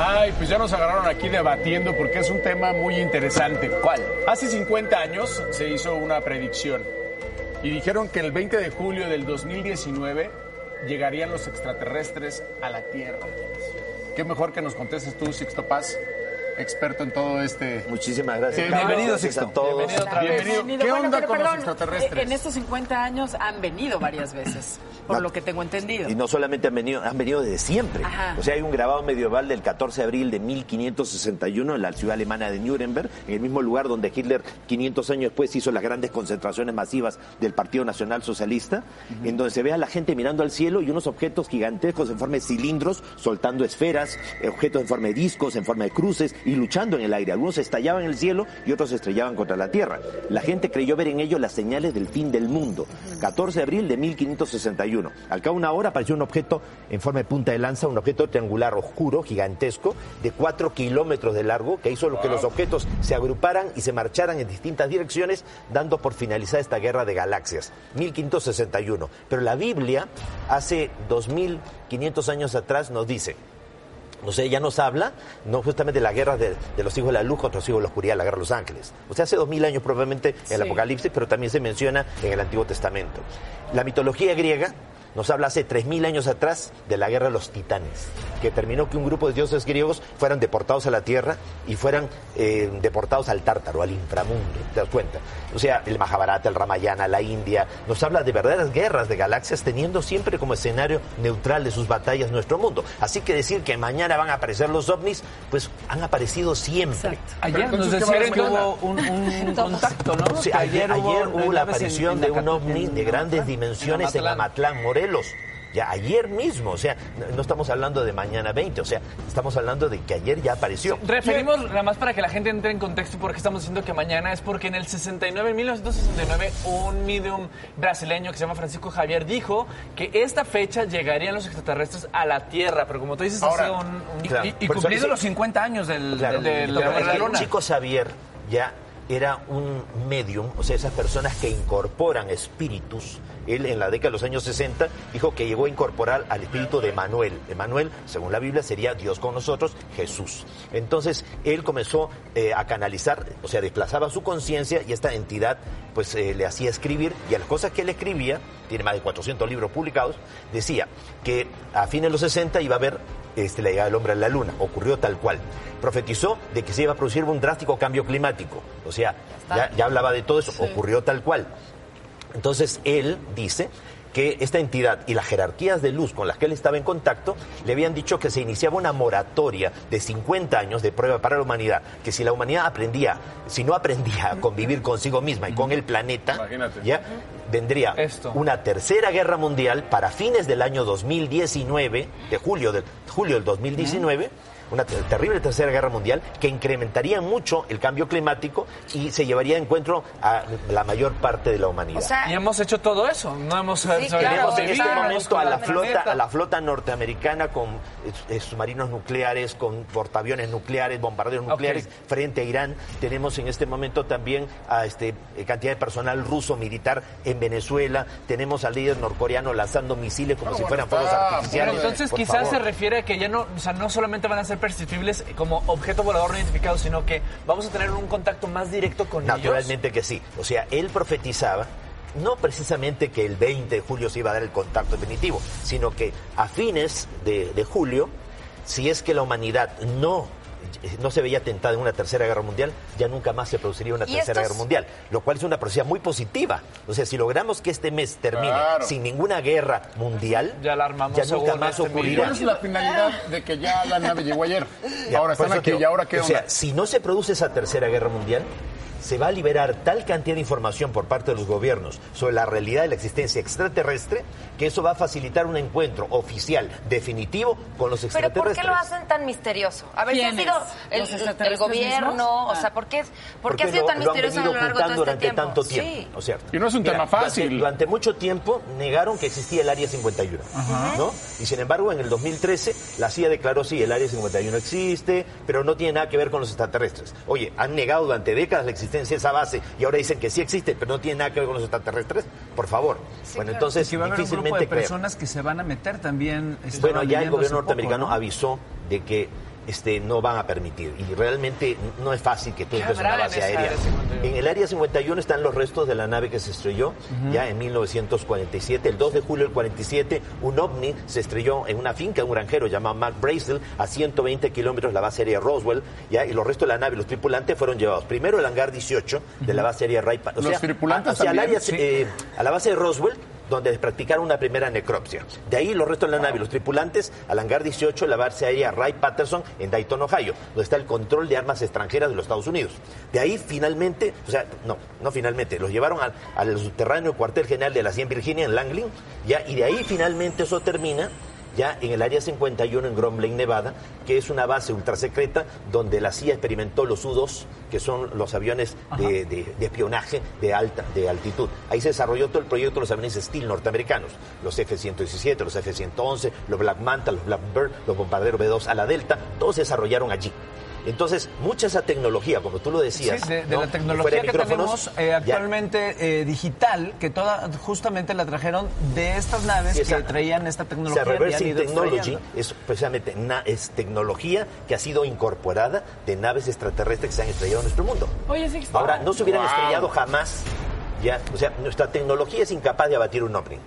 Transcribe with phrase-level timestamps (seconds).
[0.00, 3.68] Ay, pues ya nos agarraron aquí debatiendo porque es un tema muy interesante.
[3.68, 4.00] ¿Cuál?
[4.28, 6.84] Hace 50 años se hizo una predicción
[7.64, 10.30] y dijeron que el 20 de julio del 2019
[10.86, 13.18] llegarían los extraterrestres a la Tierra.
[14.14, 15.98] Qué mejor que nos contestes tú, Sixto Paz,
[16.58, 17.84] experto en todo este...
[17.88, 18.66] Muchísimas gracias.
[18.66, 18.86] Sí, Carlos.
[18.88, 19.48] bienvenido, Gracias Sixto.
[19.50, 19.76] a todos.
[19.78, 20.44] Bienvenido otra vez.
[20.44, 20.84] Bienvenido.
[20.84, 22.22] ¿Qué Bueno, onda pero con los perdón, extraterrestres?
[22.26, 25.22] En estos 50 años han venido varias veces, por No.
[25.22, 26.08] lo que tengo entendido.
[26.08, 28.04] Y no solamente han venido, han venido desde siempre.
[28.04, 28.36] Ajá.
[28.38, 32.14] O sea, hay un grabado medieval del 14 de abril de 1561 en la ciudad
[32.14, 36.10] alemana de Nuremberg, en el mismo lugar donde Hitler 500 años después hizo las grandes
[36.10, 38.84] concentraciones masivas del Partido Nacional Socialista,
[39.24, 42.18] en donde se ve a la gente mirando al cielo y unos objetos gigantescos en
[42.18, 46.56] forma de cilindros, soltando esferas, objetos en forma de discos, en forma de cruces y
[46.56, 47.32] luchando en el aire.
[47.32, 50.00] Algunos estallaban en el cielo y otros se estrellaban contra la tierra.
[50.30, 52.86] La gente creyó ver en ellos las señales del fin del mundo.
[53.20, 55.12] 14 de abril de 1561.
[55.28, 57.98] Al cabo de una hora apareció un objeto en forma de punta de lanza, un
[57.98, 62.88] objeto triangular oscuro, gigantesco, de 4 kilómetros de largo, que hizo lo que los objetos
[63.02, 67.72] se agruparan y se marcharan en distintas direcciones, dando por finalizada esta guerra de galaxias.
[67.96, 69.10] 1561.
[69.28, 70.08] Pero la Biblia,
[70.48, 73.36] hace 2500 años atrás, nos dice,
[74.24, 75.12] o sea, ya nos habla,
[75.44, 77.78] no justamente de la guerra de, de los hijos de la luz contra los hijos
[77.80, 78.92] de la oscuridad, la guerra de los ángeles.
[79.08, 80.62] O sea, hace dos mil años probablemente en el.
[80.62, 83.20] Apocalipsis, pero también se menciona en el Antiguo Testamento.
[83.72, 84.74] La mitología griega
[85.14, 88.08] nos habla hace tres mil años atrás de la guerra de los titanes,
[88.40, 92.08] que terminó que un grupo de dioses griegos fueran deportados a la tierra y fueran
[92.36, 94.42] eh, deportados al tártaro, al inframundo,
[94.74, 95.18] ¿te das cuenta?
[95.54, 99.62] O sea, el Mahabharata, el Ramayana, la India, nos habla de verdaderas guerras de galaxias
[99.62, 102.84] teniendo siempre como escenario neutral de sus batallas nuestro mundo.
[103.00, 106.98] Así que decir que mañana van a aparecer los ovnis, pues han aparecido siempre.
[106.98, 107.34] Exacto.
[107.40, 110.42] Ayer nos entonces, ¿qué decían que hubo un, contacto, ¿no?
[110.42, 114.14] Sí, ayer, ayer hubo la en- aparición en de un ovni en de grandes dimensiones
[114.14, 114.97] en Amatlán, Morelos.
[115.74, 116.96] Ya ayer mismo, o sea,
[117.36, 120.98] no- estamos hablando de mañana 20, o sea, estamos hablando de que ayer ya apareció.
[121.06, 124.32] Referimos, nada más para que la gente entre en contexto, porque estamos diciendo que mañana
[124.32, 129.26] es porque en el 69, en 1969, un medium brasileño que se llama Francisco Javier
[129.26, 133.64] dijo que esta fecha llegarían los extraterrestres a la Tierra, pero como tú dices, Ahora,
[133.64, 133.86] hace un...
[134.16, 134.46] un- claro.
[134.46, 137.22] y, y cumpliendo los 50 años del, Claro, del- pero de es la que el
[137.22, 137.38] luna.
[137.38, 138.08] chico Xavier
[138.50, 138.72] ya
[139.08, 143.18] era un medium, o sea, esas personas que incorporan espíritus.
[143.46, 146.80] Él en la década de los años 60 dijo que llegó a incorporar al espíritu
[146.80, 147.32] de Manuel.
[147.48, 150.44] Emanuel, según la Biblia, sería Dios con nosotros, Jesús.
[150.72, 155.58] Entonces, él comenzó eh, a canalizar, o sea, desplazaba su conciencia y esta entidad
[155.94, 159.00] pues eh, le hacía escribir y a las cosas que él escribía, tiene más de
[159.00, 160.16] 400 libros publicados,
[160.52, 160.86] decía
[161.24, 163.00] que a fines de los 60 iba a haber
[163.36, 164.52] este, la llegada del hombre a la luna.
[164.58, 165.38] Ocurrió tal cual.
[165.80, 168.62] Profetizó de que se iba a producir un drástico cambio climático.
[168.86, 169.14] O sea,
[169.48, 170.52] ya, ya hablaba de todo eso.
[170.62, 171.46] Ocurrió tal cual.
[172.34, 173.68] Entonces él dice
[174.12, 177.36] que esta entidad y las jerarquías de luz con las que él estaba en contacto
[177.66, 181.42] le habían dicho que se iniciaba una moratoria de 50 años de prueba para la
[181.42, 185.72] humanidad, que si la humanidad aprendía, si no aprendía a convivir consigo misma y con
[185.72, 186.80] el planeta, Imagínate.
[186.82, 187.02] ya
[187.52, 188.32] vendría Esto.
[188.34, 194.30] una tercera guerra mundial para fines del año 2019, de julio del, julio del 2019,
[194.70, 199.56] una ter- terrible tercera guerra mundial que incrementaría mucho el cambio climático y se llevaría
[199.56, 202.02] de encuentro a la mayor parte de la humanidad.
[202.02, 205.38] O sea, Y hemos hecho todo eso, no hemos Sí, claro, Tenemos en este momento
[205.38, 211.00] a la flota, a la flota norteamericana con eh, eh, submarinos nucleares, con portaaviones nucleares,
[211.00, 212.74] bombarderos nucleares frente a Irán.
[213.00, 218.06] Tenemos en este momento también a este eh, cantidad de personal ruso militar en Venezuela.
[218.26, 221.74] Tenemos al líder norcoreano lanzando misiles como si fueran fuegos artificiales.
[221.74, 222.50] Pero entonces Por quizás favor.
[222.50, 225.62] se refiere a que ya no, o sea, no solamente van a ser perceptibles como
[225.66, 229.38] objeto volador no identificado, sino que vamos a tener un contacto más directo con ellos.
[229.38, 230.22] Naturalmente que sí.
[230.38, 231.66] O sea, él profetizaba
[232.14, 235.90] no precisamente que el 20 de julio se iba a dar el contacto definitivo, sino
[235.90, 238.08] que a fines de julio,
[238.64, 240.26] si es que la humanidad no
[241.00, 244.04] no se veía tentada en una tercera guerra mundial, ya nunca más se produciría una
[244.08, 246.60] ¿Y tercera guerra mundial, lo cual es una profecía muy positiva.
[246.86, 248.86] O sea, si logramos que este mes termine Claro.
[248.86, 252.24] sin ninguna guerra mundial, Ya la armamos ya nunca más este ocurrirá.
[252.24, 254.66] ¿Cuál es la finalidad de que ya la nave llegó ayer?
[255.10, 256.40] Ya, ahora están aquí y ahora qué O onda?
[256.40, 258.42] sea, si no se produce esa tercera guerra mundial,
[259.00, 262.46] se va a liberar tal cantidad de información por parte de los gobiernos sobre la
[262.46, 264.24] realidad de la existencia extraterrestre
[264.58, 268.56] que eso va a facilitar un encuentro oficial, definitivo, con los pero extraterrestres.
[268.56, 269.86] ¿por qué lo hacen tan misterioso?
[269.94, 270.54] A ver, ¿qué ha sido
[270.90, 272.10] el, ¿Los el extraterrestres gobierno?
[272.12, 272.52] mismos?
[272.58, 273.08] O sea, ¿por qué, por qué
[273.42, 275.20] Porque ha sido lo- tan lo han misterioso a lo largo de todo este durante
[275.20, 275.42] tiempo?
[275.42, 276.08] tanto tiempo, Sí.
[276.12, 276.56] ¿no es cierto?
[276.56, 277.44] Y no es un tema fácil.
[277.44, 280.42] Durante, durante mucho tiempo negaron que existía el Área 51,
[280.96, 281.12] ¿no?
[281.38, 285.62] Y sin embargo, en el 2013 la CIA declaró sí, el Área 51 existe, pero
[285.62, 287.14] no tiene nada que ver con los extraterrestres.
[287.28, 290.40] Oye, han negado durante décadas la existencia de esa base y ahora dicen que sí
[290.40, 292.24] existe, pero no tiene nada que ver con los extraterrestres.
[292.56, 292.98] Por favor.
[293.36, 294.82] bueno, entonces que va a haber un grupo difícilmente de creer.
[294.84, 296.58] personas que se van a meter también.
[296.80, 298.12] Bueno, ya el gobierno poco, norteamericano ¿no?
[298.12, 298.58] avisó
[298.88, 299.28] de que
[299.68, 300.92] este, no van a permitir.
[300.98, 303.60] Y realmente no es fácil que tú ¿Qué entres una en base aérea.
[303.60, 304.24] área 51?
[304.24, 306.94] En el área 51 están los restos de la nave que se estrelló
[307.30, 308.88] ya en 1947.
[308.88, 312.66] El 2 de julio del 47, un ovni se estrelló en una finca, un granjero
[312.66, 316.66] llamado Mark Brazel, a 120 kilómetros de la base aérea Roswell, ya, y los restos
[316.68, 320.00] de la nave, los tripulantes fueron llevados primero al hangar 18 de la base aérea
[320.02, 320.26] Wright.
[320.28, 321.48] O ¿Los sea, tripulantes hacia el también?
[321.56, 321.76] área, Sí.
[321.78, 322.06] eh,
[322.36, 323.14] a la base de Roswell,
[323.48, 325.24] donde practicaron una primera necropsia.
[325.50, 328.46] De ahí los restos de la nave los tripulantes al hangar 18 de la base
[328.46, 332.24] aérea Wright Patterson en Dayton, Ohio, donde está el control de armas extranjeras de los
[332.24, 332.72] Estados Unidos.
[333.12, 337.74] De ahí finalmente, o sea, no, no finalmente, los llevaron al, al subterráneo cuartel general
[337.74, 338.86] de la 100 Virginia en Langley,
[339.26, 341.10] ya, y de ahí finalmente eso termina
[341.58, 343.74] ya en el área 51 en Groom Lake, Nevada,
[344.06, 348.76] que es una base ultrasecreta donde la CIA experimentó los U-2, que son los aviones
[348.96, 351.48] de, de- de espionaje de alta de altitud.
[351.68, 354.12] Ahí se desarrolló todo el proyecto de los aviones Steel norteamericanos,
[354.42, 359.18] los F-117, los F-111, los Black Manta, los Blackbird, los bombarderos B-2 a la Delta,
[359.38, 360.32] todos se desarrollaron allí.
[360.86, 363.60] Entonces, mucha esa tecnología, como tú lo decías, Sí, de, de ¿no?
[363.62, 369.16] la tecnología de que tenemos eh, actualmente eh, digital, que toda justamente la trajeron de
[369.16, 371.04] estas naves Sí, esa- que traían esta O tecnología.
[371.04, 376.16] sea, y han reversing technology es precisamente na- es tecnología que ha sido incorporada de
[376.16, 378.08] naves extraterrestres que se han estrellado en nuestro mundo.
[378.28, 378.78] Oye, Sixto.
[378.78, 379.50] Ahora, no se hubieran Wow.
[379.50, 380.42] estrellado jamás.
[381.02, 383.58] Ya, o sea, nuestra tecnología es incapaz de abatir un ovni.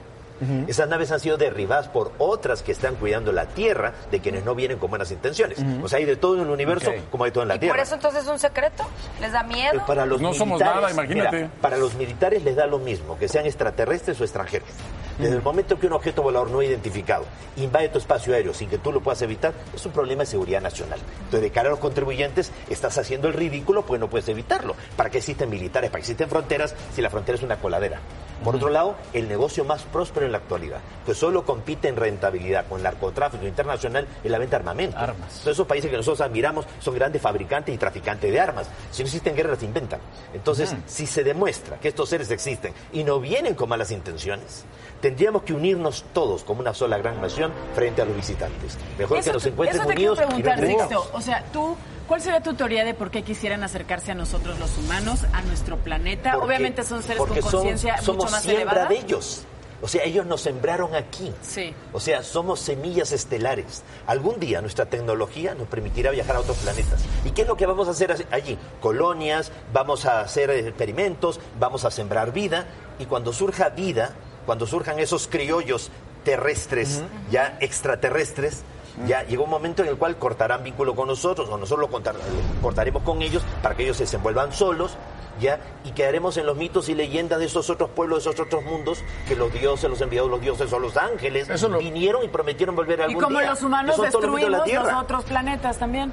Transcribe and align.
Esas 0.68 0.88
naves 0.90 1.12
han 1.12 1.20
sido 1.20 1.38
derribadas 1.38 1.88
por 1.88 2.12
otras 2.18 2.64
que 2.64 2.72
están 2.72 2.96
cuidando 2.96 3.32
la 3.32 3.46
Tierra 3.48 3.94
de 4.10 4.20
quienes 4.20 4.44
no 4.44 4.56
vienen 4.56 4.80
con 4.80 4.90
buenas 4.90 5.12
intenciones. 5.12 5.60
O 5.84 5.88
sea, 5.88 6.00
hay 6.00 6.06
de 6.06 6.16
todo 6.16 6.36
en 6.36 6.42
el 6.42 6.50
universo 6.50 6.92
como 7.12 7.24
hay 7.26 7.32
todo 7.32 7.44
en 7.44 7.50
la 7.50 7.56
¿Y 7.56 7.60
Tierra. 7.60 7.76
por 7.76 7.84
eso 7.84 7.96
entonces 7.96 8.24
es 8.24 8.28
un 8.30 8.40
secreto? 8.40 8.84
¿Les 9.20 9.32
da 9.32 9.44
miedo? 9.44 9.74
Eh, 9.78 9.82
Para 9.86 10.06
los 10.06 10.20
No 10.22 10.34
somos 10.34 10.60
nada, 10.60 10.92
imagínate. 10.92 11.36
mira, 11.38 11.52
para 11.62 11.78
los 11.78 11.94
militares 11.96 12.44
les 12.44 12.56
da 12.56 12.66
lo 12.66 12.80
mismo, 12.80 13.18
que 13.18 13.28
sean 13.28 13.46
extraterrestres 13.46 14.20
o 14.20 14.24
extranjeros. 14.24 14.70
Desde 15.18 15.36
el 15.36 15.44
momento 15.44 15.78
que 15.78 15.86
un 15.86 15.94
objeto 15.94 16.24
volador 16.24 16.50
no 16.50 16.64
identificado 16.64 17.26
invade 17.58 17.90
tu 17.90 18.00
espacio 18.00 18.34
aéreo 18.34 18.54
sin 18.56 18.70
que 18.70 18.80
tú 18.80 18.92
lo 18.92 19.02
puedas 19.02 19.22
evitar, 19.22 19.54
es 19.76 19.86
un 19.86 19.92
problema 19.92 20.22
de 20.22 20.26
seguridad 20.26 20.62
nacional. 20.62 21.00
Entonces, 21.26 21.42
de 21.42 21.52
cara 21.52 21.68
a 21.68 21.72
los 21.72 21.80
contribuyentes, 21.80 22.52
estás 22.70 22.98
haciendo 22.98 23.28
el 23.28 23.36
ridículo, 23.36 23.84
pues 23.84 24.00
no 24.00 24.10
puedes 24.10 24.28
evitarlo. 24.30 24.76
¿Para 24.96 25.12
qué 25.12 25.20
existen 25.20 25.50
militares? 25.50 25.92
¿Para 25.92 26.00
qué 26.00 26.04
existen 26.12 26.28
fronteras 26.30 26.74
si 26.96 27.02
la 27.04 27.10
frontera 27.12 27.38
es 27.38 27.44
una 27.44 27.58
coladera? 27.58 28.00
Por 28.44 28.56
otro 28.56 28.70
lado, 28.70 28.96
el 29.14 29.28
negocio 29.28 29.64
más 29.66 29.84
próspero 29.84 30.26
en 30.26 30.32
la 30.32 30.40
actualidad, 30.40 30.80
que 31.06 31.14
solo 31.14 31.46
compite 31.46 31.88
en 31.88 31.96
rentabilidad 31.96 32.66
con 32.68 32.78
el 32.80 32.84
narcotráfico 32.84 33.46
internacional, 33.46 34.08
es 34.24 34.32
la 34.32 34.38
venta 34.40 34.58
de 34.58 34.62
armamento. 34.62 34.98
Armas. 34.98 35.20
Entonces, 35.30 35.54
esos 35.54 35.68
países 35.68 35.90
que 35.92 35.98
nosotros 35.98 36.22
admiramos 36.22 36.66
son 36.80 36.96
grandes 36.96 37.22
fabricantes 37.22 37.74
y 37.74 37.78
traficantes 37.78 38.32
de 38.32 38.40
armas. 38.40 38.68
Si 38.92 39.04
no 39.04 39.08
existen 39.08 39.36
guerras, 39.36 39.54
las 39.58 39.64
inventan. 39.64 40.00
Entonces, 40.34 40.76
si 40.88 41.06
se 41.06 41.24
demuestra 41.24 41.78
que 41.80 41.88
estos 41.90 42.10
seres 42.10 42.32
existen 42.32 42.74
y 42.92 43.04
no 43.04 43.20
vienen 43.20 43.54
con 43.56 43.70
malas 43.70 43.92
intenciones, 43.92 44.66
tendríamos 45.02 45.44
que 45.44 45.54
unirnos 45.54 46.06
todos 46.14 46.44
como 46.44 46.62
una 46.62 46.74
sola 46.74 46.98
gran 46.98 47.22
nación 47.22 47.52
frente 47.76 48.02
a 48.02 48.06
los 48.06 48.16
visitantes. 48.16 48.78
Mejor 48.98 49.22
que 49.24 49.34
nos 49.34 49.44
te- 49.44 49.50
encuentren 49.50 49.82
eso 49.82 49.90
te 49.90 49.96
quiero 49.96 50.14
unidos. 50.14 50.32
y 50.40 50.44
no 50.44 50.56
preguntar. 50.56 50.98
O 51.14 51.22
sea, 51.22 51.44
tú, 51.54 51.76
¿cuál 52.12 52.22
sería 52.22 52.42
tu 52.42 52.56
teoría 52.56 52.84
de 52.84 52.94
por 52.94 53.10
qué 53.10 53.24
quisieran 53.24 53.64
acercarse 53.64 54.12
a 54.12 54.16
nosotros 54.16 54.60
los 54.60 54.78
humanos, 54.78 55.22
a 55.32 55.42
nuestro 55.44 55.78
planeta? 55.78 56.34
Porque- 56.34 56.46
Obviamente 56.46 56.84
son 56.84 57.02
seres 57.02 57.20
con 57.20 57.30
conciencia 57.40 57.94
mucho 57.94 58.06
somos 58.06 58.32
más 58.34 58.44
siembra 58.44 58.64
elevada. 58.64 58.90
de 58.90 58.98
ellos. 58.98 59.44
O 59.82 59.88
sea, 59.88 60.04
ellos 60.04 60.26
nos 60.26 60.42
sembraron 60.42 60.94
aquí. 60.94 61.32
Sí. 61.42 61.74
O 61.94 62.02
sea, 62.02 62.22
somos 62.22 62.60
semillas 62.60 63.14
estelares. 63.14 63.84
Algún 64.08 64.42
día 64.42 64.60
nuestra 64.60 64.88
tecnología 64.88 65.56
nos 65.56 65.70
permitirá 65.70 66.12
viajar 66.12 66.36
a 66.36 66.42
otros 66.42 66.58
planetas. 66.58 67.02
¿Y 67.24 67.32
qué 67.32 67.44
es 67.44 67.48
lo 67.48 67.56
que 67.56 67.66
vamos 67.66 67.88
a 67.88 67.92
hacer 67.92 68.28
allí? 68.32 68.58
Colonias, 68.82 69.54
vamos 69.72 70.06
a 70.06 70.20
hacer 70.20 70.50
experimentos, 70.50 71.40
vamos 71.62 71.86
a 71.86 71.92
sembrar 71.92 72.34
vida. 72.34 72.66
Y 73.00 73.06
cuando 73.06 73.32
surja 73.32 73.70
vida, 73.70 74.16
cuando 74.46 74.68
surjan 74.68 75.00
esos 75.00 75.30
criollos 75.30 75.90
terrestres, 76.26 77.04
ya 77.32 77.58
extraterrestres, 77.62 78.64
ya 79.08 79.24
llegó 79.24 79.44
un 79.46 79.50
momento 79.50 79.82
en 79.84 79.90
el 79.90 79.98
cual 79.98 80.18
cortarán 80.18 80.64
vínculo 80.64 80.96
con 80.96 81.08
nosotros 81.08 81.50
o 81.50 81.58
nosotros 81.58 81.90
lo 81.90 81.92
cortar- 81.92 82.16
lo 82.16 82.62
cortaremos 82.62 83.04
con 83.04 83.22
ellos 83.22 83.44
para 83.64 83.76
que 83.76 83.84
ellos 83.84 83.98
se 83.98 84.04
desenvuelvan 84.04 84.52
solos, 84.54 84.98
ya 85.40 85.60
y 85.86 85.92
quedaremos 85.92 86.38
en 86.38 86.46
los 86.46 86.58
mitos 86.58 86.90
y 86.90 86.94
leyendas 86.96 87.40
de 87.40 87.46
esos 87.46 87.70
otros 87.70 87.90
pueblos, 87.92 88.24
de 88.24 88.30
esos 88.32 88.46
otros 88.46 88.64
mundos 88.64 89.00
que 89.28 89.36
los 89.36 89.52
dioses, 89.54 89.90
los 89.90 90.02
enviados, 90.02 90.30
los 90.30 90.42
dioses 90.42 90.72
o 90.74 90.80
los 90.80 90.98
ángeles 90.98 91.50
Eso 91.50 91.70
lo- 91.70 91.80
vinieron 91.80 92.24
y 92.24 92.28
prometieron 92.28 92.76
volver 92.76 93.00
Y 93.00 93.04
algún 93.04 93.24
como 93.24 93.40
día. 93.40 93.50
los 93.50 93.62
humanos 93.64 93.96
Que 93.96 94.02
son 94.02 94.12
todos 94.12 94.24
los 94.26 94.34
la 94.34 94.38
destruimos 94.40 94.60
los 94.60 94.66
Tierra. 94.84 95.00
otros 95.00 95.24
planetas 95.24 95.78
también. 95.80 96.12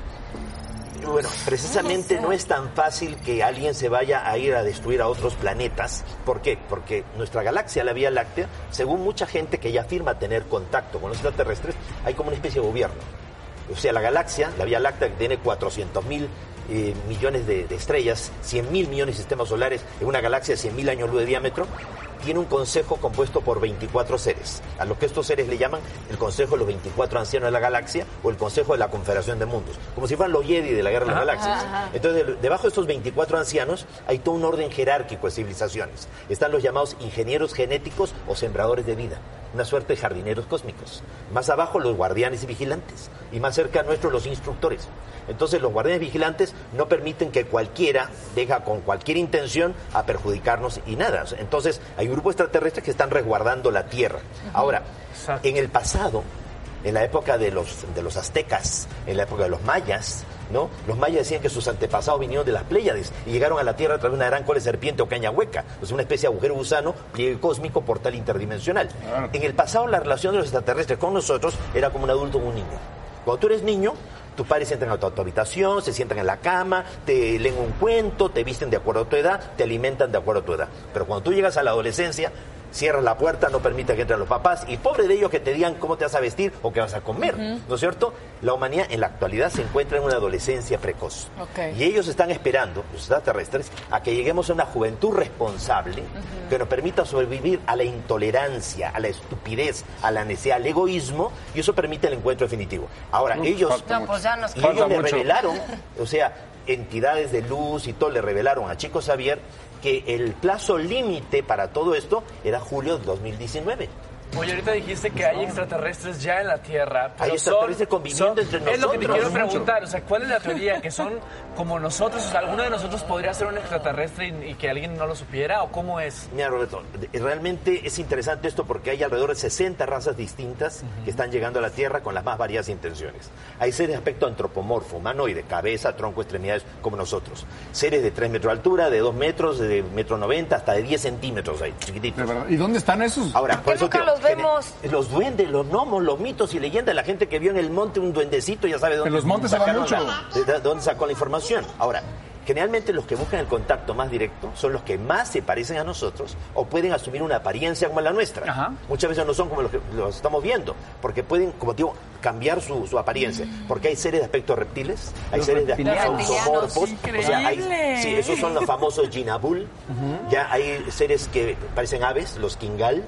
Bueno, 1.06 1.28
precisamente 1.44 2.20
no 2.20 2.32
es 2.32 2.46
tan 2.46 2.70
fácil 2.70 3.16
que 3.16 3.42
alguien 3.42 3.74
se 3.74 3.88
vaya 3.88 4.28
a 4.28 4.36
ir 4.38 4.54
a 4.54 4.62
destruir 4.62 5.00
a 5.00 5.08
otros 5.08 5.34
planetas. 5.34 6.04
¿Por 6.24 6.40
qué? 6.40 6.58
Porque 6.68 7.04
nuestra 7.16 7.42
galaxia, 7.42 7.84
la 7.84 7.92
Vía 7.92 8.10
Láctea, 8.10 8.48
según 8.70 9.02
mucha 9.02 9.26
gente 9.26 9.58
que 9.58 9.72
ya 9.72 9.82
afirma 9.82 10.18
tener 10.18 10.44
contacto 10.44 11.00
con 11.00 11.10
los 11.10 11.18
extraterrestres, 11.18 11.74
hay 12.04 12.14
como 12.14 12.28
una 12.28 12.36
especie 12.36 12.60
de 12.60 12.66
gobierno. 12.66 12.96
O 13.72 13.76
sea, 13.76 13.92
la 13.92 14.00
galaxia, 14.00 14.50
la 14.58 14.64
Vía 14.64 14.80
Láctea, 14.80 15.08
que 15.08 15.16
tiene 15.16 15.38
400 15.38 16.04
mil 16.04 16.28
eh, 16.70 16.94
millones 17.08 17.46
de, 17.46 17.66
de 17.66 17.74
estrellas, 17.74 18.32
100 18.42 18.72
mil 18.72 18.88
millones 18.88 19.16
de 19.16 19.22
sistemas 19.22 19.48
solares, 19.48 19.82
en 20.00 20.06
una 20.06 20.20
galaxia 20.20 20.54
de 20.54 20.60
100 20.60 20.76
mil 20.76 20.88
años 20.88 21.10
luz 21.10 21.20
de 21.20 21.26
diámetro, 21.26 21.66
tiene 22.18 22.40
un 22.40 22.46
consejo 22.46 22.96
compuesto 22.96 23.40
por 23.40 23.60
24 23.60 24.18
seres, 24.18 24.62
a 24.78 24.84
lo 24.84 24.98
que 24.98 25.06
estos 25.06 25.26
seres 25.26 25.48
le 25.48 25.58
llaman 25.58 25.80
el 26.10 26.18
Consejo 26.18 26.52
de 26.52 26.58
los 26.58 26.66
24 26.66 27.18
Ancianos 27.18 27.46
de 27.48 27.50
la 27.52 27.60
Galaxia 27.60 28.06
o 28.22 28.30
el 28.30 28.36
Consejo 28.36 28.72
de 28.72 28.78
la 28.78 28.88
Confederación 28.88 29.38
de 29.38 29.46
Mundos, 29.46 29.76
como 29.94 30.06
si 30.06 30.16
fueran 30.16 30.32
los 30.32 30.44
Jedi 30.44 30.72
de 30.72 30.82
la 30.82 30.90
Guerra 30.90 31.06
de 31.06 31.12
las 31.12 31.20
Galaxias. 31.20 31.66
Entonces, 31.94 32.26
de- 32.26 32.34
debajo 32.36 32.62
de 32.62 32.68
estos 32.68 32.86
24 32.86 33.38
ancianos 33.38 33.86
hay 34.06 34.18
todo 34.18 34.34
un 34.34 34.44
orden 34.44 34.70
jerárquico 34.70 35.26
de 35.26 35.32
civilizaciones. 35.32 36.08
Están 36.28 36.52
los 36.52 36.62
llamados 36.62 36.96
ingenieros 37.00 37.54
genéticos 37.54 38.12
o 38.26 38.34
sembradores 38.34 38.86
de 38.86 38.94
vida, 38.94 39.18
una 39.54 39.64
suerte 39.64 39.94
de 39.94 40.00
jardineros 40.00 40.46
cósmicos. 40.46 41.02
Más 41.32 41.48
abajo 41.50 41.78
los 41.78 41.96
guardianes 41.96 42.42
y 42.42 42.46
vigilantes, 42.46 43.10
y 43.32 43.40
más 43.40 43.54
cerca 43.54 43.82
nuestros 43.82 44.12
los 44.12 44.26
instructores. 44.26 44.88
Entonces 45.28 45.60
los 45.60 45.72
guardianes 45.72 46.00
vigilantes 46.00 46.54
no 46.76 46.88
permiten 46.88 47.30
que 47.30 47.44
cualquiera 47.44 48.10
deja 48.34 48.64
con 48.64 48.80
cualquier 48.80 49.16
intención 49.16 49.74
a 49.92 50.04
perjudicarnos 50.04 50.80
y 50.86 50.96
nada. 50.96 51.24
Entonces 51.38 51.80
hay 51.96 52.08
grupos 52.08 52.32
extraterrestres 52.32 52.84
que 52.84 52.90
están 52.90 53.10
resguardando 53.10 53.70
la 53.70 53.86
Tierra. 53.86 54.20
Ahora, 54.52 54.82
Exacto. 55.12 55.46
en 55.48 55.56
el 55.56 55.68
pasado, 55.68 56.22
en 56.84 56.94
la 56.94 57.04
época 57.04 57.38
de 57.38 57.50
los, 57.50 57.84
de 57.94 58.02
los 58.02 58.16
aztecas, 58.16 58.86
en 59.06 59.16
la 59.16 59.24
época 59.24 59.44
de 59.44 59.48
los 59.48 59.62
mayas, 59.62 60.24
¿no? 60.50 60.70
Los 60.86 60.96
mayas 60.96 61.18
decían 61.18 61.42
que 61.42 61.50
sus 61.50 61.66
antepasados 61.68 62.20
vinieron 62.20 62.46
de 62.46 62.52
las 62.52 62.62
Pléyades 62.64 63.12
y 63.26 63.32
llegaron 63.32 63.58
a 63.58 63.62
la 63.62 63.76
Tierra 63.76 63.96
a 63.96 63.98
través 63.98 64.18
de 64.18 64.22
una 64.24 64.30
gran 64.30 64.44
cola 64.44 64.58
de 64.58 64.64
serpiente 64.64 65.02
o 65.02 65.08
caña 65.08 65.30
hueca, 65.30 65.64
o 65.82 65.86
sea, 65.86 65.94
una 65.94 66.02
especie 66.02 66.28
de 66.28 66.34
agujero 66.34 66.54
gusano, 66.54 66.94
pliegue 67.12 67.38
cósmico, 67.40 67.82
portal 67.82 68.14
interdimensional. 68.14 68.88
En 69.32 69.42
el 69.42 69.54
pasado, 69.54 69.86
la 69.88 70.00
relación 70.00 70.32
de 70.32 70.38
los 70.38 70.46
extraterrestres 70.46 70.98
con 70.98 71.12
nosotros 71.14 71.54
era 71.74 71.90
como 71.90 72.04
un 72.04 72.10
adulto 72.10 72.38
con 72.38 72.48
un 72.48 72.54
niño. 72.54 72.78
Cuando 73.24 73.40
tú 73.40 73.48
eres 73.48 73.62
niño, 73.62 73.94
tus 74.38 74.46
padres 74.46 74.70
entran 74.70 74.92
a 74.92 74.98
tu, 74.98 75.06
a 75.06 75.10
habitación, 75.10 75.82
se 75.82 75.92
sientan 75.92 76.20
en 76.20 76.26
la 76.26 76.36
cama, 76.36 76.84
te 77.04 77.40
leen 77.40 77.58
un 77.58 77.72
cuento, 77.72 78.28
te 78.28 78.44
visten 78.44 78.70
de 78.70 78.76
acuerdo 78.76 79.00
a 79.00 79.08
tu 79.08 79.16
edad, 79.16 79.40
te 79.56 79.64
alimentan 79.64 80.12
de 80.12 80.18
acuerdo 80.18 80.42
a 80.42 80.44
tu 80.44 80.54
edad. 80.54 80.68
Pero 80.92 81.06
cuando 81.06 81.24
tú 81.24 81.32
llegas 81.32 81.56
a 81.56 81.64
la 81.64 81.72
adolescencia, 81.72 82.30
cierras 82.72 83.02
la 83.02 83.16
puerta, 83.16 83.48
no 83.48 83.60
permites 83.60 83.96
que 83.96 84.02
entren 84.02 84.18
los 84.20 84.28
papás 84.28 84.64
y 84.68 84.76
pobre 84.76 85.06
de 85.08 85.14
ellos 85.14 85.30
que 85.30 85.40
te 85.40 85.52
digan 85.52 85.74
cómo 85.74 85.96
te 85.96 86.04
vas 86.04 86.14
a 86.14 86.20
vestir 86.20 86.52
o 86.62 86.72
qué 86.72 86.80
vas 86.80 86.94
a 86.94 87.00
comer, 87.00 87.36
¿no 87.38 87.74
es 87.74 87.80
cierto? 87.80 88.12
La 88.42 88.52
humanidad 88.54 88.86
en 88.90 89.00
la 89.00 89.06
actualidad 89.08 89.50
se 89.50 89.62
encuentra 89.62 89.98
en 89.98 90.04
una 90.04 90.14
adolescencia 90.14 90.78
precoz. 90.78 91.28
Y 91.76 91.84
ellos 91.84 92.08
están 92.08 92.30
esperando, 92.30 92.84
los 92.92 93.02
extraterrestres, 93.02 93.70
a 93.90 94.02
que 94.02 94.14
lleguemos 94.14 94.50
a 94.50 94.52
una 94.52 94.66
juventud 94.66 95.14
responsable 95.14 96.02
que 96.48 96.58
nos 96.58 96.68
permita 96.68 97.04
sobrevivir 97.04 97.60
a 97.66 97.76
la 97.76 97.84
intolerancia, 97.84 98.90
a 98.90 99.00
la 99.00 99.08
estupidez, 99.08 99.84
a 100.02 100.10
la 100.10 100.24
necesidad, 100.24 100.56
al 100.56 100.66
egoísmo, 100.66 101.32
y 101.54 101.60
eso 101.60 101.74
permite 101.74 102.06
el 102.08 102.14
encuentro 102.14 102.46
definitivo. 102.46 102.88
Ahora, 103.10 103.36
ellos... 103.42 103.84
No, 103.88 104.06
pues 104.06 104.22
ya 104.22 104.36
nos 104.36 104.56
Y 104.56 104.60
Falta 104.60 104.76
ellos 104.76 104.88
le 104.88 104.96
mucho. 104.96 105.16
revelaron, 105.16 105.56
o 106.00 106.06
sea, 106.06 106.34
entidades 106.68 107.32
de 107.32 107.42
luz 107.42 107.86
y 107.88 107.92
todo 107.92 108.10
le 108.10 108.22
revelaron 108.22 108.70
a 108.70 108.76
Chico 108.76 109.00
Xavier 109.00 109.40
que 109.82 110.04
el 110.06 110.32
plazo 110.32 110.78
límite 110.78 111.42
para 111.42 111.72
todo 111.72 111.94
esto 111.94 112.22
era 112.44 112.60
julio 112.60 112.98
de 112.98 113.04
2019. 113.04 113.88
Oye, 114.36 114.50
ahorita 114.52 114.72
dijiste 114.72 115.10
que 115.10 115.24
hay 115.24 115.42
extraterrestres 115.44 116.22
ya 116.22 116.40
en 116.40 116.48
la 116.48 116.58
Tierra. 116.58 117.12
pero 117.16 117.24
Hay 117.24 117.30
extraterrestres 117.36 117.88
son- 117.88 117.98
conviviendo 117.98 118.26
son- 118.26 118.38
entre 118.38 118.58
Es 118.74 118.80
lo 118.80 118.90
que 118.92 118.98
te 118.98 119.04
nosotros. 119.08 119.30
quiero 119.32 119.48
preguntar. 119.48 119.84
O 119.84 119.86
sea, 119.86 120.02
¿cuál 120.02 120.22
es 120.22 120.28
la 120.28 120.40
teoría? 120.40 120.80
¿Que 120.80 120.90
son 120.90 121.14
como 121.56 121.80
nosotros? 121.80 122.24
O 122.24 122.30
sea, 122.30 122.40
¿alguno 122.40 122.62
de 122.62 122.70
nosotros 122.70 123.02
podría 123.04 123.34
ser 123.34 123.46
un 123.48 123.56
extraterrestre 123.58 124.28
y, 124.28 124.50
y 124.50 124.54
que 124.54 124.68
alguien 124.70 124.96
no 124.96 125.06
lo 125.06 125.16
supiera? 125.16 125.62
¿O 125.62 125.72
cómo 125.72 125.98
es? 125.98 126.28
Mira, 126.34 126.48
Roberto, 126.48 126.82
realmente 127.12 127.86
es 127.86 127.98
interesante 127.98 128.48
esto 128.48 128.64
porque 128.64 128.90
hay 128.90 129.02
alrededor 129.02 129.30
de 129.30 129.36
60 129.36 129.86
razas 129.86 130.16
distintas 130.16 130.84
que 131.04 131.10
están 131.10 131.30
llegando 131.32 131.58
a 131.58 131.62
la 131.62 131.70
Tierra 131.70 132.00
con 132.00 132.14
las 132.14 132.24
más 132.24 132.38
variadas 132.38 132.68
intenciones. 132.68 133.30
Hay 133.58 133.72
seres 133.72 133.90
de 133.92 133.96
aspecto 133.96 134.26
antropomorfo, 134.26 134.98
humanoide, 134.98 135.42
cabeza, 135.44 135.96
tronco, 135.96 136.20
extremidades, 136.22 136.64
como 136.82 136.96
nosotros. 136.96 137.44
Seres 137.72 138.02
de 138.02 138.10
3 138.10 138.30
metros 138.30 138.52
de 138.52 138.56
altura, 138.58 138.90
de 138.90 138.98
2 138.98 139.14
metros, 139.14 139.58
de 139.58 139.82
metro 139.82 140.16
90, 140.16 140.56
hasta 140.56 140.72
de 140.74 140.82
10 140.82 141.00
centímetros 141.00 141.60
ahí, 141.62 141.74
chiquititos. 141.80 142.28
¿Y 142.48 142.56
dónde 142.56 142.78
están 142.78 143.02
esos? 143.02 143.34
Ahora, 143.34 143.60
¿Por 143.62 143.74
eso 143.74 143.88
los 144.06 144.17
vemos? 144.22 144.66
Los 144.90 145.10
duendes, 145.10 145.50
los 145.50 145.66
gnomos, 145.68 146.02
los 146.02 146.18
mitos 146.20 146.54
y 146.54 146.60
leyendas, 146.60 146.94
la 146.94 147.04
gente 147.04 147.28
que 147.28 147.38
vio 147.38 147.50
en 147.50 147.56
el 147.58 147.70
monte 147.70 148.00
un 148.00 148.12
duendecito 148.12 148.66
ya 148.66 148.78
sabe 148.78 148.96
dónde 148.96 149.08
En 149.08 149.14
los 149.14 149.24
montes 149.24 149.50
se 149.50 149.56
va 149.58 149.64
sacaron 149.66 149.82
mucho. 149.82 149.96
la- 149.96 150.24
de, 150.34 150.44
de 150.44 150.60
dónde 150.60 150.82
sacó 150.84 151.06
la 151.06 151.12
información. 151.12 151.64
Ahora, 151.78 152.02
generalmente 152.48 152.94
los 152.94 153.04
que 153.04 153.14
buscan 153.14 153.40
el 153.40 153.46
contacto 153.46 153.92
más 153.92 154.10
directo 154.10 154.50
son 154.54 154.72
los 154.72 154.80
que 154.80 154.96
más 154.96 155.28
se 155.28 155.42
parecen 155.42 155.76
a 155.76 155.84
nosotros 155.84 156.34
o 156.54 156.64
pueden 156.64 156.94
asumir 156.94 157.22
una 157.22 157.36
apariencia 157.36 157.88
como 157.88 158.00
la 158.00 158.10
nuestra. 158.10 158.50
Ajá. 158.50 158.72
Muchas 158.88 159.10
veces 159.10 159.26
no 159.26 159.34
son 159.34 159.50
como 159.50 159.60
los 159.60 159.70
que 159.70 159.78
los 159.94 160.16
estamos 160.16 160.42
viendo, 160.42 160.74
porque 161.02 161.22
pueden, 161.22 161.52
como 161.52 161.74
digo, 161.74 161.92
cambiar 162.22 162.62
su, 162.62 162.86
su 162.86 162.98
apariencia. 162.98 163.44
Porque 163.68 163.88
hay 163.88 163.96
seres 163.96 164.22
de 164.22 164.24
aspecto 164.24 164.56
reptiles, 164.56 165.12
hay 165.30 165.40
Los 165.40 165.46
seres 165.46 165.66
de 165.66 165.72
aspecto 165.74 166.22
zoomorfos. 166.22 166.90
O 167.18 167.22
sea, 167.22 167.46
hay, 167.46 167.98
sí, 168.00 168.14
esos 168.14 168.38
son 168.38 168.54
los 168.54 168.64
famosos 168.64 169.10
Jinabul. 169.10 169.66
Ya 170.30 170.50
hay 170.50 170.86
seres 170.90 171.28
que 171.28 171.54
parecen 171.74 172.02
aves, 172.02 172.38
los 172.38 172.56
Kingal. 172.56 173.04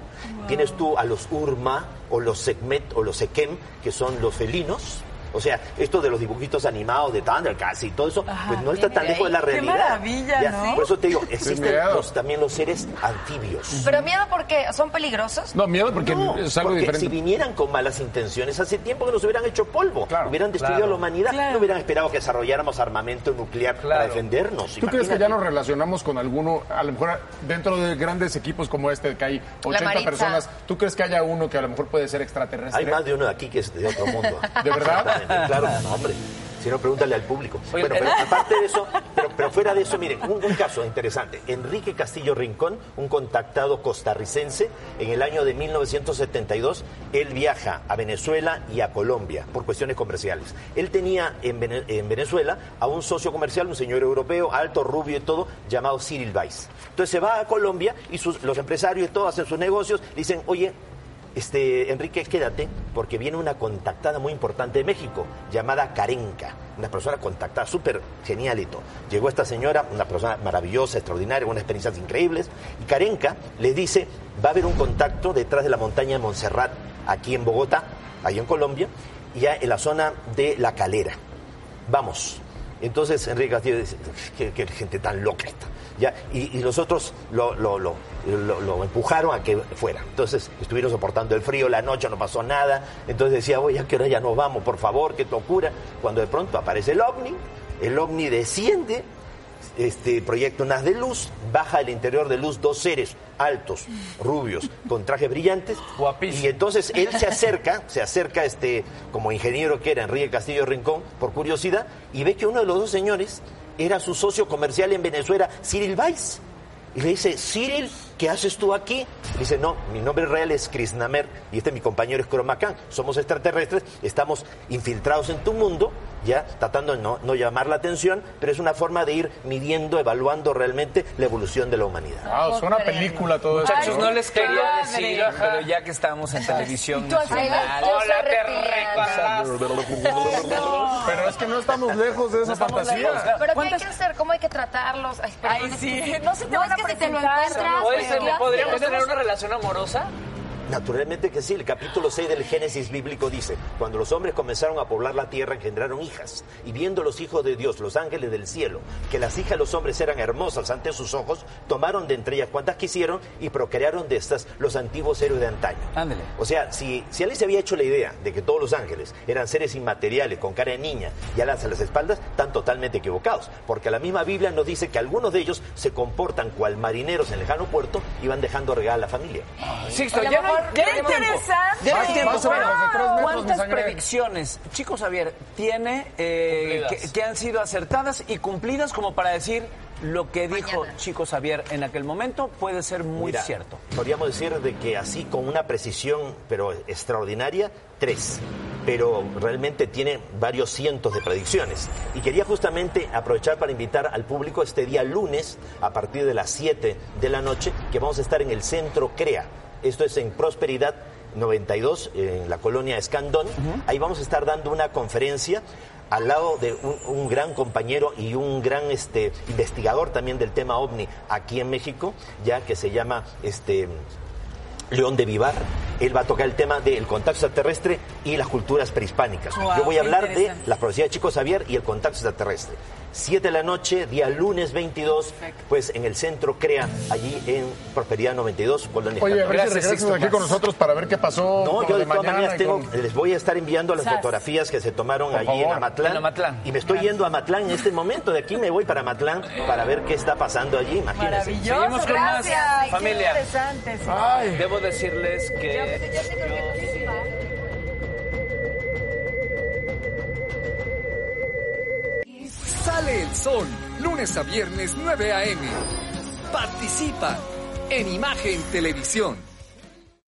Tienes 0.48 0.76
tú 0.76 0.98
a 0.98 1.04
los 1.04 1.28
Urma 1.30 1.86
o 2.10 2.20
los 2.20 2.40
Sekmet 2.40 2.92
o 2.94 3.02
los 3.02 3.16
Sekem, 3.16 3.56
que 3.82 3.90
son 3.90 4.20
los 4.20 4.34
felinos. 4.34 5.02
O 5.32 5.40
sea, 5.40 5.60
esto 5.78 6.00
de 6.00 6.10
los 6.10 6.20
dibujitos 6.20 6.64
animados 6.64 7.12
de 7.12 7.22
Thundercats 7.22 7.82
y 7.84 7.90
todo 7.90 8.08
eso, 8.08 8.24
pues 8.48 8.60
no 8.62 8.72
está 8.72 8.90
tan 8.90 9.06
lejos 9.06 9.26
de 9.26 9.32
la 9.32 9.38
ahí. 9.38 9.44
Qué 9.44 9.50
realidad. 9.52 9.74
maravilla, 9.78 10.42
Ya, 10.42 10.50
¿no? 10.50 10.74
Por 10.74 10.84
eso 10.84 10.98
te 10.98 11.08
digo, 11.08 11.22
existen 11.30 11.76
los- 11.94 12.12
también 12.12 12.40
los 12.40 12.52
seres 12.52 12.86
anfibios. 13.02 13.82
Pero 13.84 14.02
miedo 14.02 14.22
porque 14.30 14.66
son 14.72 14.90
peligrosos. 14.90 15.54
No, 15.54 15.66
miedo 15.66 15.92
porque 15.92 16.14
No, 16.14 16.36
es 16.36 16.56
algo 16.56 16.70
porque 16.70 16.80
diferente. 16.80 17.00
si 17.00 17.08
vinieran 17.08 17.52
con 17.54 17.70
malas 17.72 18.00
intenciones, 18.00 18.58
hace 18.60 18.78
tiempo 18.78 19.06
que 19.06 19.12
nos 19.12 19.22
hubieran 19.24 19.44
hecho 19.44 19.64
polvo, 19.66 20.06
Claro, 20.06 20.28
hubieran 20.28 20.52
destruido 20.52 20.76
claro. 20.78 20.86
a 20.86 20.88
la 20.90 20.96
humanidad, 20.96 21.30
Claro. 21.32 21.52
no 21.52 21.58
hubieran 21.58 21.78
esperado 21.78 22.10
que 22.10 22.18
desarrolláramos 22.18 22.78
armamento 22.80 23.32
nuclear 23.32 23.76
para 23.76 24.04
defendernos. 24.04 24.74
¿Tú 24.76 24.86
crees 24.86 25.08
que 25.08 25.18
ya 25.18 25.28
nos 25.28 25.42
relacionamos 25.42 26.02
con 26.02 26.18
alguno, 26.18 26.62
a 26.68 26.82
lo 26.82 26.92
mejor 26.92 27.20
dentro 27.46 27.76
de 27.76 27.94
grandes 27.96 28.36
equipos 28.36 28.68
como 28.68 28.90
este, 28.90 29.16
que 29.16 29.24
hay 29.24 29.42
80 29.64 29.84
Maritza. 29.84 30.04
personas, 30.10 30.50
¿tú 30.66 30.76
crees 30.76 30.96
que 30.96 31.02
haya 31.02 31.22
uno 31.22 31.48
que 31.48 31.58
a 31.58 31.62
lo 31.62 31.68
mejor 31.68 31.86
puede 31.86 32.08
ser 32.08 32.22
extraterrestre? 32.22 32.78
Hay 32.84 32.90
más 32.90 33.04
de 33.04 33.14
uno 33.14 33.24
de 33.24 33.30
aquí 33.30 33.48
que 33.48 33.60
es 33.60 33.72
de 33.74 33.86
otro 33.86 34.06
mundo. 34.06 34.38
¿De 34.64 34.70
verdad? 34.70 35.19
Claro, 35.46 35.68
no, 35.82 35.94
hombre. 35.94 36.14
Si 36.62 36.68
no, 36.68 36.78
pregúntale 36.78 37.14
al 37.14 37.22
público. 37.22 37.58
Oye, 37.72 37.84
bueno, 37.88 37.94
pero 37.98 38.10
aparte 38.20 38.54
de 38.60 38.66
eso, 38.66 38.86
pero, 39.14 39.30
pero 39.34 39.50
fuera 39.50 39.72
de 39.72 39.80
eso, 39.80 39.96
miren, 39.96 40.20
un, 40.30 40.44
un 40.44 40.54
caso 40.56 40.84
interesante. 40.84 41.40
Enrique 41.46 41.94
Castillo 41.94 42.34
Rincón, 42.34 42.76
un 42.98 43.08
contactado 43.08 43.80
costarricense, 43.80 44.68
en 44.98 45.08
el 45.08 45.22
año 45.22 45.46
de 45.46 45.54
1972, 45.54 46.84
él 47.14 47.28
viaja 47.28 47.80
a 47.88 47.96
Venezuela 47.96 48.60
y 48.74 48.82
a 48.82 48.92
Colombia 48.92 49.46
por 49.54 49.64
cuestiones 49.64 49.96
comerciales. 49.96 50.54
Él 50.76 50.90
tenía 50.90 51.32
en, 51.40 51.60
Vene- 51.60 51.84
en 51.88 52.06
Venezuela 52.10 52.58
a 52.78 52.86
un 52.86 53.02
socio 53.02 53.32
comercial, 53.32 53.66
un 53.66 53.74
señor 53.74 54.02
europeo, 54.02 54.52
alto, 54.52 54.84
rubio 54.84 55.16
y 55.16 55.20
todo, 55.20 55.48
llamado 55.70 55.98
Cyril 55.98 56.30
Weiss. 56.36 56.68
Entonces 56.90 57.10
se 57.10 57.20
va 57.20 57.40
a 57.40 57.46
Colombia 57.46 57.94
y 58.10 58.18
sus- 58.18 58.42
los 58.42 58.58
empresarios 58.58 59.08
y 59.08 59.10
todo 59.10 59.28
hacen 59.28 59.46
sus 59.46 59.58
negocios, 59.58 60.02
dicen, 60.14 60.42
oye, 60.46 60.74
este, 61.34 61.92
Enrique, 61.92 62.24
quédate, 62.24 62.68
porque 62.94 63.18
viene 63.18 63.36
una 63.36 63.54
contactada 63.54 64.18
muy 64.18 64.32
importante 64.32 64.78
de 64.78 64.84
México, 64.84 65.26
llamada 65.52 65.94
Carenca, 65.94 66.54
una 66.76 66.90
persona 66.90 67.18
contactada, 67.18 67.66
súper 67.66 68.00
genialito. 68.24 68.80
Llegó 69.10 69.28
esta 69.28 69.44
señora, 69.44 69.86
una 69.92 70.04
persona 70.06 70.36
maravillosa, 70.38 70.98
extraordinaria, 70.98 71.44
con 71.44 71.52
unas 71.52 71.62
experiencias 71.62 71.96
increíbles, 71.98 72.50
y 72.82 72.84
Carenca 72.84 73.36
les 73.58 73.74
dice, 73.76 74.08
va 74.44 74.48
a 74.48 74.52
haber 74.52 74.66
un 74.66 74.74
contacto 74.74 75.32
detrás 75.32 75.62
de 75.64 75.70
la 75.70 75.76
montaña 75.76 76.12
de 76.12 76.18
Montserrat, 76.18 76.72
aquí 77.06 77.34
en 77.34 77.44
Bogotá, 77.44 77.84
ahí 78.24 78.38
en 78.38 78.46
Colombia, 78.46 78.88
y 79.34 79.40
ya 79.40 79.54
en 79.54 79.68
la 79.68 79.78
zona 79.78 80.12
de 80.34 80.56
La 80.58 80.74
Calera. 80.74 81.14
Vamos. 81.88 82.40
Entonces 82.80 83.26
Enrique 83.28 83.50
Castillo 83.50 83.78
dice, 83.78 83.96
qué 84.36 84.66
gente 84.66 84.98
tan 84.98 85.22
loca 85.22 85.46
esta. 85.46 85.66
Ya, 86.00 86.14
y, 86.32 86.56
y 86.56 86.62
los 86.62 86.78
otros 86.78 87.12
lo, 87.30 87.54
lo- 87.54 87.78
lo- 87.78 87.94
lo- 88.26 88.60
lo 88.60 88.82
empujaron 88.82 89.34
a 89.38 89.42
que 89.42 89.56
fuera. 89.58 90.00
Entonces 90.00 90.50
estuvieron 90.60 90.90
soportando 90.90 91.34
el 91.36 91.42
frío, 91.42 91.68
la 91.68 91.82
noche 91.82 92.08
no 92.08 92.18
pasó 92.18 92.42
nada. 92.42 92.84
Entonces 93.06 93.34
decía, 93.34 93.60
oye, 93.60 93.78
¿a 93.78 93.86
qué 93.86 93.96
hora 93.96 94.08
ya 94.08 94.18
nos 94.20 94.34
vamos? 94.34 94.62
Por 94.64 94.78
favor, 94.78 95.14
qué 95.14 95.26
locura. 95.30 95.70
Cuando 96.02 96.20
de 96.22 96.26
pronto 96.26 96.56
aparece 96.58 96.92
el 96.92 97.00
ovni, 97.02 97.34
el 97.82 97.98
ovni 97.98 98.28
desciende, 98.28 99.04
este, 99.78 100.20
proyecta 100.22 100.62
unas 100.64 100.82
de 100.84 100.92
luz, 100.94 101.30
baja 101.52 101.78
del 101.78 101.90
interior 101.90 102.28
de 102.28 102.36
luz 102.38 102.60
dos 102.60 102.78
seres 102.78 103.16
altos, 103.38 103.86
rubios, 104.22 104.68
con 104.88 105.04
trajes 105.06 105.30
brillantes. 105.30 105.78
Guapísimo. 105.96 106.44
Y 106.44 106.48
entonces 106.48 106.92
él 106.94 107.08
se 107.18 107.26
acerca, 107.26 107.82
se 107.86 108.02
acerca 108.02 108.44
este, 108.44 108.84
como 109.12 109.32
ingeniero 109.32 109.80
que 109.80 109.92
era 109.92 110.02
Enrique 110.04 110.28
Castillo 110.30 110.66
Rincón, 110.66 111.02
por 111.18 111.32
curiosidad, 111.32 111.86
y 112.12 112.24
ve 112.24 112.34
que 112.34 112.46
uno 112.46 112.60
de 112.60 112.66
los 112.66 112.78
dos 112.78 112.90
señores 112.90 113.40
era 113.78 114.00
su 114.00 114.14
socio 114.14 114.46
comercial 114.46 114.92
en 114.92 115.02
Venezuela, 115.02 115.48
Cyril 115.62 115.98
Weiss. 115.98 116.40
Y 116.94 117.00
le 117.02 117.10
dice, 117.10 117.36
Cyril, 117.36 117.88
¿qué 118.18 118.28
haces 118.28 118.56
tú 118.56 118.74
aquí? 118.74 119.06
Dice, 119.38 119.58
no, 119.58 119.76
mi 119.92 120.00
nombre 120.00 120.26
real 120.26 120.50
es 120.50 120.68
Chris 120.68 120.92
Namer 120.92 121.28
y 121.52 121.58
este 121.58 121.70
mi 121.70 121.80
compañero 121.80 122.20
es 122.20 122.28
Cromacan. 122.28 122.74
Somos 122.88 123.16
extraterrestres, 123.16 123.84
estamos 124.02 124.44
infiltrados 124.70 125.28
en 125.30 125.38
tu 125.44 125.52
mundo, 125.52 125.92
ya 126.24 126.44
tratando 126.58 126.96
de 126.96 127.02
no, 127.02 127.18
no 127.22 127.34
llamar 127.34 127.66
la 127.66 127.76
atención, 127.76 128.22
pero 128.40 128.52
es 128.52 128.58
una 128.58 128.74
forma 128.74 129.04
de 129.04 129.12
ir 129.12 129.32
midiendo, 129.44 129.98
evaluando 129.98 130.52
realmente 130.54 131.04
la 131.18 131.24
evolución 131.26 131.70
de 131.70 131.76
la 131.76 131.84
humanidad. 131.86 132.20
Ah, 132.26 132.50
suena 132.58 132.76
a 132.76 132.84
película 132.84 133.38
todo 133.38 133.62
esto. 133.62 133.72
Muchachos, 133.74 133.98
no 133.98 134.10
les 134.10 134.30
quería 134.30 134.60
padre. 134.60 134.86
decir, 134.86 135.24
pero 135.38 135.60
ya 135.62 135.82
que 135.84 135.90
estamos 135.90 136.32
en 136.34 136.46
televisión 136.46 137.08
nacional. 137.08 137.84
Hola, 137.84 138.14
te. 138.24 139.50
Pero 141.06 141.28
es 141.28 141.36
que 141.36 141.46
no 141.46 141.58
estamos 141.58 141.96
lejos 141.96 142.32
de 142.32 142.42
esa 142.42 142.56
fantasía. 142.56 143.10
Pero 143.12 143.36
¿qué 143.38 143.44
hay 143.44 143.54
¿Cuántas- 143.54 143.82
que 143.82 143.88
hacer? 143.88 144.14
¿Cómo 144.16 144.32
hay 144.32 144.38
que 144.38 144.48
tratarlos? 144.48 145.20
Ay, 145.20 145.32
Ay, 145.42 145.70
sí. 145.78 146.00
es 146.00 146.22
No 146.22 146.34
se 146.34 146.44
te 146.46 146.50
no, 146.52 146.60
van 146.60 146.68
es 146.68 146.72
a 146.72 146.76
que 146.76 146.82
si 146.92 146.98
te 146.98 147.08
lo 147.08 147.18
presentar. 147.18 147.82
pues, 147.82 148.06
¿se- 148.06 148.24
ya 148.24 148.38
¿podríamos 148.38 148.74
te- 148.74 148.86
tener 148.86 149.02
una 149.04 149.14
relación 149.14 149.52
amorosa? 149.52 150.04
Naturalmente 150.70 151.30
que 151.30 151.42
sí, 151.42 151.54
el 151.54 151.64
capítulo 151.64 152.12
6 152.12 152.28
del 152.28 152.44
Génesis 152.44 152.92
bíblico 152.92 153.28
dice, 153.28 153.56
cuando 153.76 153.98
los 153.98 154.12
hombres 154.12 154.34
comenzaron 154.34 154.78
a 154.78 154.84
poblar 154.84 155.16
la 155.16 155.28
tierra, 155.28 155.56
engendraron 155.56 156.00
hijas, 156.00 156.44
y 156.64 156.70
viendo 156.70 157.02
los 157.02 157.20
hijos 157.20 157.44
de 157.44 157.56
Dios, 157.56 157.80
los 157.80 157.96
ángeles 157.96 158.30
del 158.30 158.46
cielo, 158.46 158.80
que 159.10 159.18
las 159.18 159.36
hijas 159.36 159.50
de 159.50 159.56
los 159.56 159.74
hombres 159.74 160.00
eran 160.00 160.20
hermosas 160.20 160.70
ante 160.70 160.92
sus 160.92 161.12
ojos, 161.12 161.44
tomaron 161.66 162.06
de 162.06 162.14
entre 162.14 162.36
ellas 162.36 162.50
cuantas 162.52 162.76
quisieron 162.76 163.20
y 163.40 163.50
procrearon 163.50 164.08
de 164.08 164.14
estas 164.14 164.46
los 164.60 164.76
antiguos 164.76 165.20
héroes 165.22 165.40
de 165.40 165.48
antaño. 165.48 165.78
Ándele. 165.96 166.22
O 166.38 166.44
sea, 166.44 166.72
si, 166.72 167.04
si 167.10 167.24
alguien 167.24 167.36
se 167.36 167.46
había 167.46 167.58
hecho 167.58 167.74
la 167.74 167.82
idea 167.82 168.14
de 168.22 168.32
que 168.32 168.40
todos 168.40 168.60
los 168.60 168.72
ángeles 168.72 169.12
eran 169.26 169.48
seres 169.48 169.74
inmateriales 169.74 170.38
con 170.38 170.54
cara 170.54 170.70
de 170.70 170.78
niña 170.78 171.10
y 171.36 171.40
alas 171.40 171.64
a 171.64 171.68
las 171.68 171.80
espaldas, 171.80 172.20
están 172.30 172.52
totalmente 172.52 172.98
equivocados, 172.98 173.50
porque 173.66 173.90
la 173.90 173.98
misma 173.98 174.22
Biblia 174.22 174.52
nos 174.52 174.66
dice 174.66 174.88
que 174.88 175.00
algunos 175.00 175.32
de 175.32 175.40
ellos 175.40 175.62
se 175.74 175.90
comportan 175.90 176.50
cual 176.50 176.76
marineros 176.76 177.26
en 177.28 177.34
el 177.34 177.40
lejano 177.40 177.64
puerto 177.64 178.00
y 178.22 178.28
van 178.28 178.40
dejando 178.40 178.76
regar 178.76 178.94
a 178.94 178.98
la 178.98 179.08
familia. 179.08 179.42
Sixto, 179.88 180.20
A 180.20 180.22
lo 180.22 180.30
ya 180.30 180.42
no 180.42 180.54
hay, 180.54 180.59
tiempo. 180.72 181.10
interesante. 181.10 181.92
¿Cuántas 183.22 183.60
predicciones, 183.66 184.60
chicos 184.72 185.00
Javier, 185.00 185.34
tiene 185.56 186.06
eh, 186.18 186.84
que, 187.12 187.22
han 187.22 187.36
sido 187.36 187.60
acertadas 187.60 188.24
y 188.28 188.38
cumplidas 188.38 188.92
como 188.92 189.14
para 189.14 189.30
decir 189.30 189.66
lo 190.02 190.30
que 190.30 190.48
dijo 190.48 190.80
Mañana. 190.80 190.96
Chico 190.96 191.26
Javier 191.26 191.62
en 191.70 191.84
aquel 191.84 192.04
momento 192.04 192.48
puede 192.48 192.82
ser 192.82 193.04
muy 193.04 193.32
Mira, 193.32 193.42
cierto? 193.42 193.78
Podríamos 193.94 194.28
decir 194.28 194.58
de 194.58 194.74
que 194.76 194.96
así 194.96 195.24
con 195.24 195.46
una 195.46 195.66
precisión 195.66 196.34
pero 196.48 196.72
extraordinaria, 196.72 197.70
tres. 197.98 198.40
Pero 198.86 199.22
realmente 199.38 199.86
tiene 199.86 200.18
varios 200.40 200.70
cientos 200.70 201.12
de 201.12 201.20
predicciones. 201.20 201.90
Y 202.14 202.20
quería 202.20 202.46
justamente 202.46 203.10
aprovechar 203.12 203.58
para 203.58 203.72
invitar 203.72 204.08
al 204.10 204.24
público 204.24 204.62
este 204.62 204.86
día 204.86 205.02
lunes, 205.02 205.58
a 205.82 205.92
partir 205.92 206.24
de 206.24 206.32
las 206.32 206.48
7 206.48 206.96
de 207.20 207.28
la 207.28 207.42
noche, 207.42 207.72
que 207.92 207.98
vamos 207.98 208.18
a 208.18 208.22
estar 208.22 208.40
en 208.40 208.50
el 208.50 208.62
Centro 208.62 209.12
CREA. 209.14 209.44
Esto 209.82 210.04
es 210.04 210.16
en 210.16 210.30
Prosperidad 210.30 210.94
92, 211.36 212.10
en 212.14 212.50
la 212.50 212.58
colonia 212.58 212.98
Escandón. 212.98 213.46
Ahí 213.86 213.98
vamos 213.98 214.18
a 214.18 214.22
estar 214.22 214.44
dando 214.44 214.70
una 214.70 214.90
conferencia 214.90 215.62
al 216.10 216.28
lado 216.28 216.58
de 216.58 216.74
un, 216.74 216.98
un 217.06 217.28
gran 217.28 217.54
compañero 217.54 218.12
y 218.18 218.34
un 218.34 218.62
gran 218.62 218.90
este, 218.90 219.32
investigador 219.48 220.10
también 220.10 220.38
del 220.38 220.50
tema 220.50 220.76
ovni 220.76 221.08
aquí 221.28 221.60
en 221.60 221.70
México, 221.70 222.14
ya 222.44 222.60
que 222.60 222.74
se 222.76 222.90
llama 222.90 223.24
este 223.42 223.88
León 224.90 225.16
de 225.16 225.24
Vivar. 225.24 225.54
Él 226.00 226.16
va 226.16 226.20
a 226.22 226.24
tocar 226.24 226.46
el 226.46 226.54
tema 226.54 226.80
del 226.80 227.06
contacto 227.06 227.32
extraterrestre 227.46 227.98
y 228.24 228.36
las 228.36 228.48
culturas 228.48 228.90
prehispánicas. 228.90 229.54
Wow, 229.56 229.76
Yo 229.76 229.84
voy 229.84 229.96
a 229.98 230.00
qué 230.00 230.06
hablar 230.06 230.22
de 230.28 230.30
interesante. 230.34 230.70
la 230.70 230.76
profecía 230.76 231.04
de 231.04 231.10
Chico 231.10 231.30
Xavier 231.30 231.64
y 231.68 231.76
el 231.76 231.82
contacto 231.82 232.16
extraterrestre. 232.16 232.76
7 233.12 233.48
de 233.48 233.50
la 233.50 233.64
noche, 233.64 234.06
día 234.06 234.28
lunes 234.28 234.72
22, 234.72 235.34
pues 235.68 235.90
en 235.96 236.04
el 236.04 236.14
centro 236.14 236.56
CREA, 236.60 236.88
allí 237.10 237.42
en 237.48 237.66
Prosperidad 237.92 238.34
92, 238.34 238.88
Colonia 238.94 239.20
Oye, 239.20 239.42
a 239.42 239.46
ver 239.46 239.46
Escandón. 239.46 239.50
si 239.50 239.56
Gracias, 239.56 239.74
regresas 239.74 239.98
Sixto 240.00 240.14
aquí 240.14 240.28
con 240.28 240.42
nosotros 240.42 240.74
para 240.76 240.94
ver 240.94 241.08
qué 241.08 241.18
pasó 241.18 241.64
No, 241.64 241.82
yo 241.88 241.94
de 241.98 242.04
de 242.04 242.06
todas 242.06 242.18
mañana 242.18 242.32
maneras 242.34 242.54
y 242.54 242.58
tengo, 242.58 242.78
con- 242.88 243.02
les 243.02 243.12
voy 243.12 243.32
a 243.34 243.36
estar 243.36 243.56
enviando 243.56 243.96
las 243.96 244.04
Sas. 244.04 244.14
fotografías 244.14 244.70
que 244.70 244.80
se 244.80 244.92
tomaron 244.92 245.32
Por 245.32 245.40
allí 245.40 245.60
en. 245.64 245.72
Amatlán. 245.72 246.12
En 246.12 246.16
Amatlán. 246.18 246.60
Y 246.64 246.70
me 246.70 246.78
estoy 246.78 247.00
yendo 247.00 247.24
a 247.24 247.26
Amatlán 247.26 247.64
en 247.64 247.70
este 247.72 247.90
momento. 247.90 248.30
De 248.30 248.38
aquí 248.38 248.56
me 248.56 248.70
voy 248.70 248.84
para 248.84 249.00
Amatlán 249.00 249.42
para 249.66 249.84
ver 249.84 250.02
qué 250.04 250.14
está 250.14 250.36
pasando 250.36 250.78
allí. 250.78 250.98
Imagínense. 250.98 251.50
Maravilloso, 251.50 251.80
Seguimos 251.80 252.06
con 252.06 252.12
más. 252.14 252.32
gracias. 252.46 252.84
Qué 252.84 252.90
Familia. 252.92 253.28
interesante, 253.30 253.98
sí. 253.98 254.04
Debo 254.80 254.92
decirles 254.92 255.50
que... 255.60 255.74
Yo, 255.74 255.84
yo 255.84 256.22
sí 256.22 256.34
creo 256.36 256.72
que 256.72 256.80
sí, 256.94 257.04
¿va? 257.04 257.22
Sale 262.84 263.22
el 263.22 263.34
sol, 263.34 263.66
lunes 264.00 264.34
a 264.38 264.42
viernes 264.42 264.94
9 264.96 265.32
a.m. 265.34 265.60
Participa 266.50 267.38
en 267.90 268.08
Imagen 268.08 268.62
Televisión. 268.72 269.49